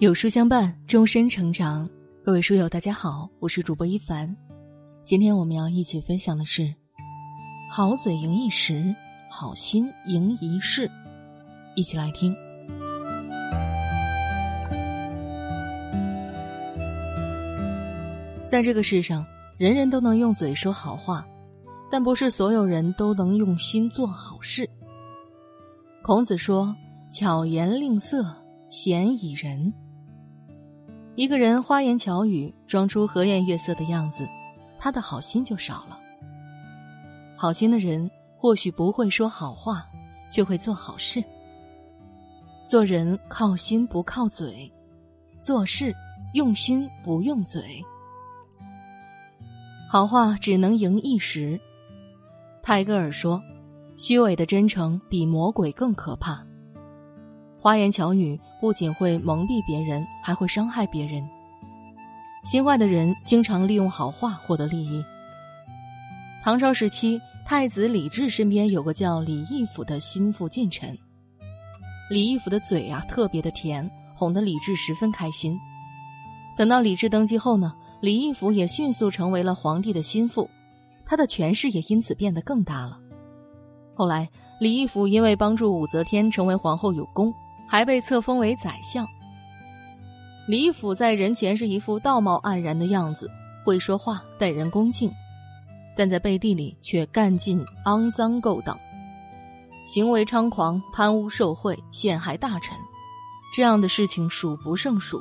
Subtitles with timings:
[0.00, 1.84] 有书相伴，终身成长。
[2.24, 4.32] 各位书友，大家好，我是主播一凡。
[5.02, 6.72] 今天我们要一起分享的是：
[7.68, 8.94] 好嘴赢一时，
[9.28, 10.88] 好心赢一世。
[11.74, 12.32] 一起来听。
[18.46, 19.26] 在这个世上，
[19.56, 21.26] 人人都能用嘴说好话，
[21.90, 24.70] 但不是所有人都能用心做好事。
[26.02, 26.72] 孔子说
[27.10, 28.24] ：“巧言令色，
[28.70, 29.74] 鲜矣仁。”
[31.18, 34.24] 一个人花言巧语，装出和颜悦色的样子，
[34.78, 35.98] 他的好心就少了。
[37.36, 39.84] 好心的人或许不会说好话，
[40.30, 41.20] 却会做好事。
[42.64, 44.72] 做人靠心不靠嘴，
[45.40, 45.92] 做事
[46.34, 47.84] 用心不用嘴。
[49.90, 51.58] 好话只能赢一时。
[52.62, 53.42] 泰戈尔说
[53.98, 56.46] ：“虚伪的真诚比魔鬼更可怕。”
[57.58, 61.26] 花言巧语不仅会蒙蔽别人，还会伤害别人。
[62.44, 65.04] 心坏的人经常利用好话获得利益。
[66.42, 70.96] 唐朝时期，太子李治身边有个叫李义府的心腹近臣。
[72.08, 75.58] 李义府的嘴啊特别的甜，哄得李治十分开心。
[76.56, 80.48] 等到李治登基后呢，李义府也迅速成为了皇帝的心腹，
[81.04, 82.98] 他的权势也因此变得更大了。
[83.94, 87.34] 后来，李义府因为帮助武则天成为皇后有功。
[87.68, 89.06] 还被册封为宰相。
[90.48, 93.30] 李义府在人前是一副道貌岸然的样子，
[93.64, 95.12] 会说话，待人恭敬，
[95.94, 98.74] 但在背地里却干尽肮脏勾当，
[99.86, 102.74] 行为猖狂，贪污受贿，陷害大臣，
[103.54, 105.20] 这样的事情数不胜数。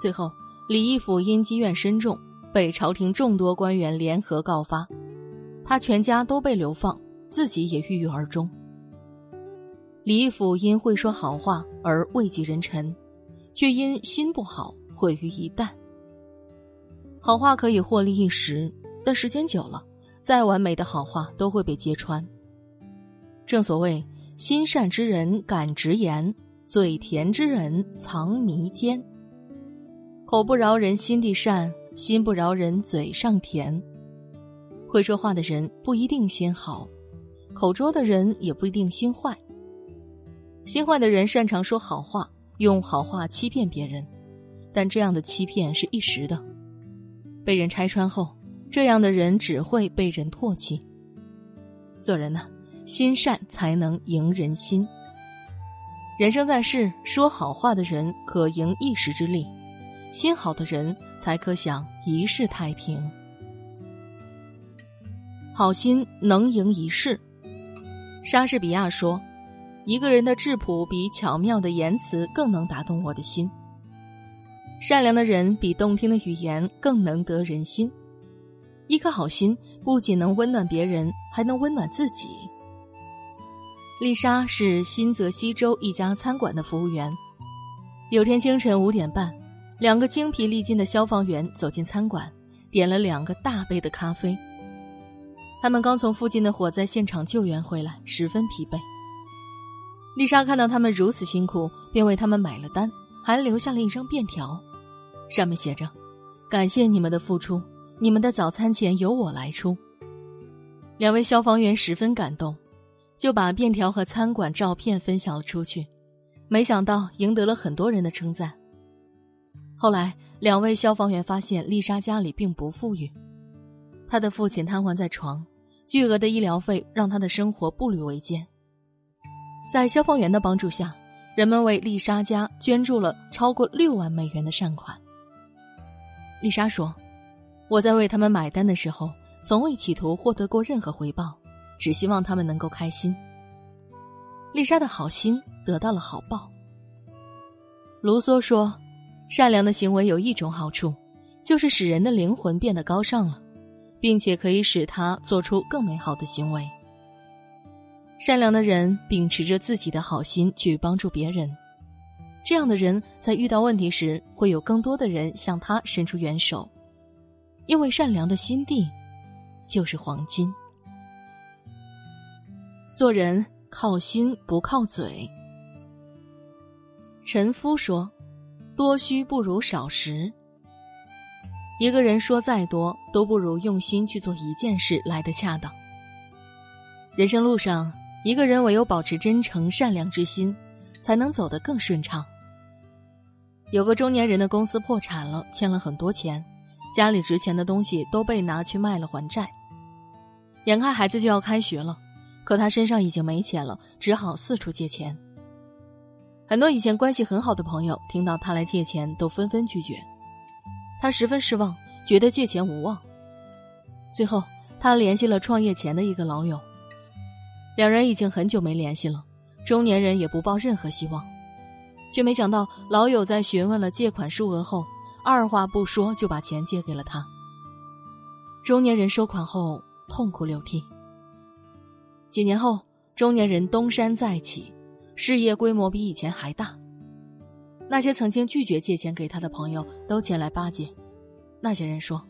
[0.00, 0.30] 最后，
[0.68, 2.18] 李义府因积怨深重，
[2.52, 4.84] 被朝廷众多官员联合告发，
[5.64, 8.50] 他全家都被流放，自己也郁郁而终。
[10.06, 12.94] 李义府因会说好话而位极人臣，
[13.54, 15.68] 却因心不好毁于一旦。
[17.18, 18.72] 好话可以获利一时，
[19.04, 19.84] 但时间久了，
[20.22, 22.24] 再完美的好话都会被揭穿。
[23.48, 24.00] 正所谓，
[24.36, 26.32] 心善之人敢直言，
[26.68, 29.04] 嘴甜之人藏迷奸。
[30.24, 33.82] 口不饶人，心地善；心不饶人，嘴上甜。
[34.86, 36.88] 会说话的人不一定心好，
[37.52, 39.36] 口拙的人也不一定心坏。
[40.66, 42.28] 心坏的人擅长说好话，
[42.58, 44.04] 用好话欺骗别人，
[44.74, 46.42] 但这样的欺骗是一时的，
[47.44, 48.36] 被人拆穿后，
[48.68, 50.84] 这样的人只会被人唾弃。
[52.02, 52.48] 做人呢，
[52.84, 54.84] 心善才能赢人心。
[56.18, 59.46] 人生在世，说好话的人可赢一时之利，
[60.12, 63.00] 心好的人才可享一世太平。
[65.54, 67.18] 好心能赢一世。
[68.24, 69.20] 莎士比亚说。
[69.86, 73.48] 一个人的质朴比巧妙的言辞更能打动我的心。
[74.80, 77.90] 善良的人比动听的语言更能得人心。
[78.88, 82.28] 一颗好心不仅能温暖别人，还能温暖自己。
[84.00, 87.10] 丽莎是新泽西州一家餐馆的服务员。
[88.10, 89.32] 有天清晨五点半，
[89.78, 92.28] 两个精疲力尽的消防员走进餐馆，
[92.72, 94.36] 点了两个大杯的咖啡。
[95.62, 98.76] 他们刚从附近的火灾现场救援回来，十分疲惫。
[100.16, 102.90] 丽莎看到他们如此辛苦，便为他们买了单，
[103.22, 104.58] 还留下了一张便条，
[105.28, 105.86] 上面写着
[106.50, 107.62] ：“感谢你们的付出，
[107.98, 109.76] 你们的早餐钱由我来出。”
[110.96, 112.56] 两位消防员十分感动，
[113.18, 115.86] 就把便条和餐馆照片分享了出去，
[116.48, 118.50] 没想到赢得了很多人的称赞。
[119.76, 123.12] 后来，两位消防员发现丽莎家里并不富裕，
[124.08, 125.44] 她的父亲瘫痪在床，
[125.86, 128.46] 巨额的医疗费让她的生活步履维艰。
[129.68, 130.94] 在消防员的帮助下，
[131.34, 134.96] 人们为丽莎家捐助了超过六万美元的善款。
[136.40, 136.94] 丽莎说
[137.68, 139.10] ：“我在为他们买单的时候，
[139.42, 141.34] 从未企图获得过任何回报，
[141.78, 143.14] 只希望他们能够开心。”
[144.54, 146.48] 丽莎的好心得到了好报。
[148.02, 148.72] 卢梭说
[149.28, 150.94] ：“善良的行为有一种好处，
[151.44, 153.40] 就是使人的灵魂变得高尚了，
[154.00, 156.64] 并且可以使他做出更美好的行为。”
[158.18, 161.54] 善良的人秉持着自己的好心去帮助别人，
[162.44, 166.68] 这样的人在遇到问题时，会有更多的人向他伸出援手，
[167.66, 168.88] 因为善良的心地
[169.68, 170.50] 就是黄金。
[172.94, 175.28] 做人靠心不靠嘴。
[177.26, 178.10] 陈夫说
[178.74, 180.32] ：“多虚不如少实。”
[181.78, 185.70] 一个人说再多，都不如用心去做一件事来的恰当。
[187.14, 187.92] 人生路上。
[188.26, 190.52] 一个人唯有保持真诚善良之心，
[191.00, 192.24] 才能走得更顺畅。
[193.70, 196.44] 有个中年人的公司破产了，欠了很多钱，
[196.92, 199.48] 家里值钱的东西都被拿去卖了还债。
[200.64, 201.96] 眼看孩子就要开学了，
[202.42, 205.16] 可他身上已经没钱了，只好四处借钱。
[206.48, 210.02] 很多以前关系很好的朋友听到他来借钱，都纷纷拒绝。
[211.00, 211.72] 他十分失望，
[212.04, 212.98] 觉得借钱无望。
[214.12, 214.42] 最后，
[214.80, 216.58] 他联系了创业前的一个老友。
[217.76, 219.22] 两人已经很久没联系了，
[219.66, 221.22] 中年人也不抱任何希望，
[222.12, 224.84] 却没想到老友在询问了借款数额后，
[225.24, 227.24] 二话不说就把钱借给了他。
[228.64, 230.82] 中年人收款后痛哭流涕。
[232.30, 232.80] 几年后，
[233.14, 234.72] 中年人东山再起。
[235.18, 236.78] 事业规模比以前还大，
[237.88, 240.86] 那些曾经拒绝借钱给他的朋友都前来巴结。
[241.58, 242.22] 那些人说：“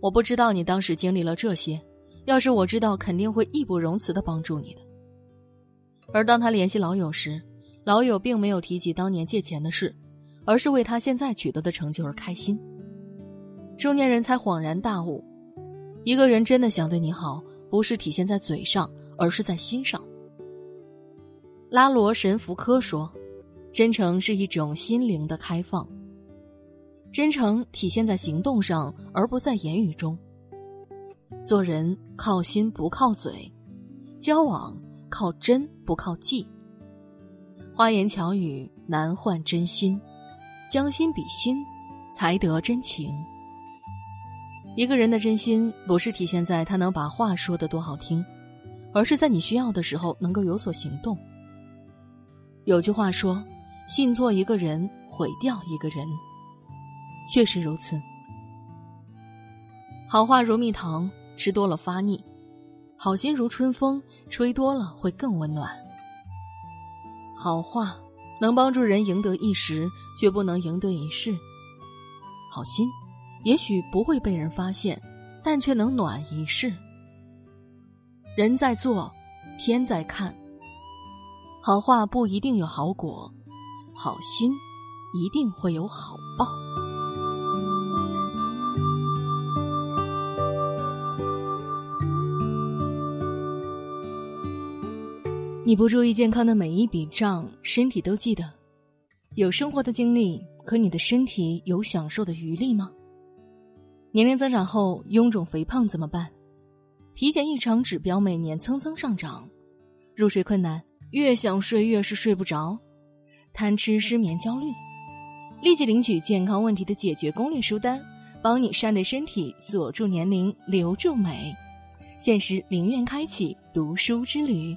[0.00, 1.78] 我不知道你当时经历了这些，
[2.24, 4.80] 要是我知道，肯定会义不容辞的帮助你的。”
[6.12, 7.40] 而当他联系老友时，
[7.84, 9.94] 老友并没有提及当年借钱的事，
[10.44, 12.58] 而是为他现在取得的成就而开心。
[13.78, 15.24] 中年人才恍然大悟：
[16.04, 20.00] 一个人真的想对你好，不是体现在嘴上，而是在心上。
[21.70, 23.10] 拉罗什福科说
[23.72, 25.88] ：“真诚是一种心灵的开放。
[27.10, 30.16] 真诚体现在行动上，而不在言语中。
[31.44, 33.52] 做人靠心不靠嘴，
[34.20, 34.76] 交往
[35.10, 36.46] 靠真不靠记。
[37.74, 40.00] 花言巧语难换真心，
[40.70, 41.56] 将心比心，
[42.14, 43.12] 才得真情。
[44.76, 48.24] 一个人的真心，不是体现在他能把话说得多好听，
[48.94, 51.18] 而是在你需要的时候能够有所行动。”
[52.64, 53.42] 有句话说
[53.88, 56.06] ：“信错一个人，毁掉一个人。”
[57.28, 58.00] 确实如此。
[60.08, 61.10] 好话如蜜糖，
[61.42, 62.16] 吃多了发腻；
[62.96, 64.00] 好心如春风，
[64.30, 65.76] 吹多了会更温暖。
[67.36, 67.96] 好话
[68.40, 71.32] 能帮助人赢得一时，却不能赢得一世；
[72.48, 72.88] 好心
[73.42, 75.02] 也许不会被人发现，
[75.42, 76.72] 但却能暖一世。
[78.36, 79.10] 人在做，
[79.58, 80.32] 天在看。
[81.60, 83.28] 好话不一定有好果，
[83.92, 84.52] 好心
[85.12, 86.46] 一定会有好报。
[95.72, 98.44] 你不注意健康的每一笔账，身体都记得。
[99.36, 102.90] 有生活的经历，可你的身体有享受的余力吗？
[104.10, 106.28] 年龄增长后，臃肿肥胖怎么办？
[107.14, 109.48] 体检异常指标每年蹭蹭上涨，
[110.14, 110.78] 入睡困难。
[111.12, 112.78] 越想睡越是睡不着，
[113.54, 114.66] 贪吃、失眠、焦虑，
[115.62, 117.98] 立即领取健康问题的解决攻略书单，
[118.42, 121.50] 帮你善待身体，锁住年龄，留住美。
[122.18, 124.76] 限时零元开启读书之旅。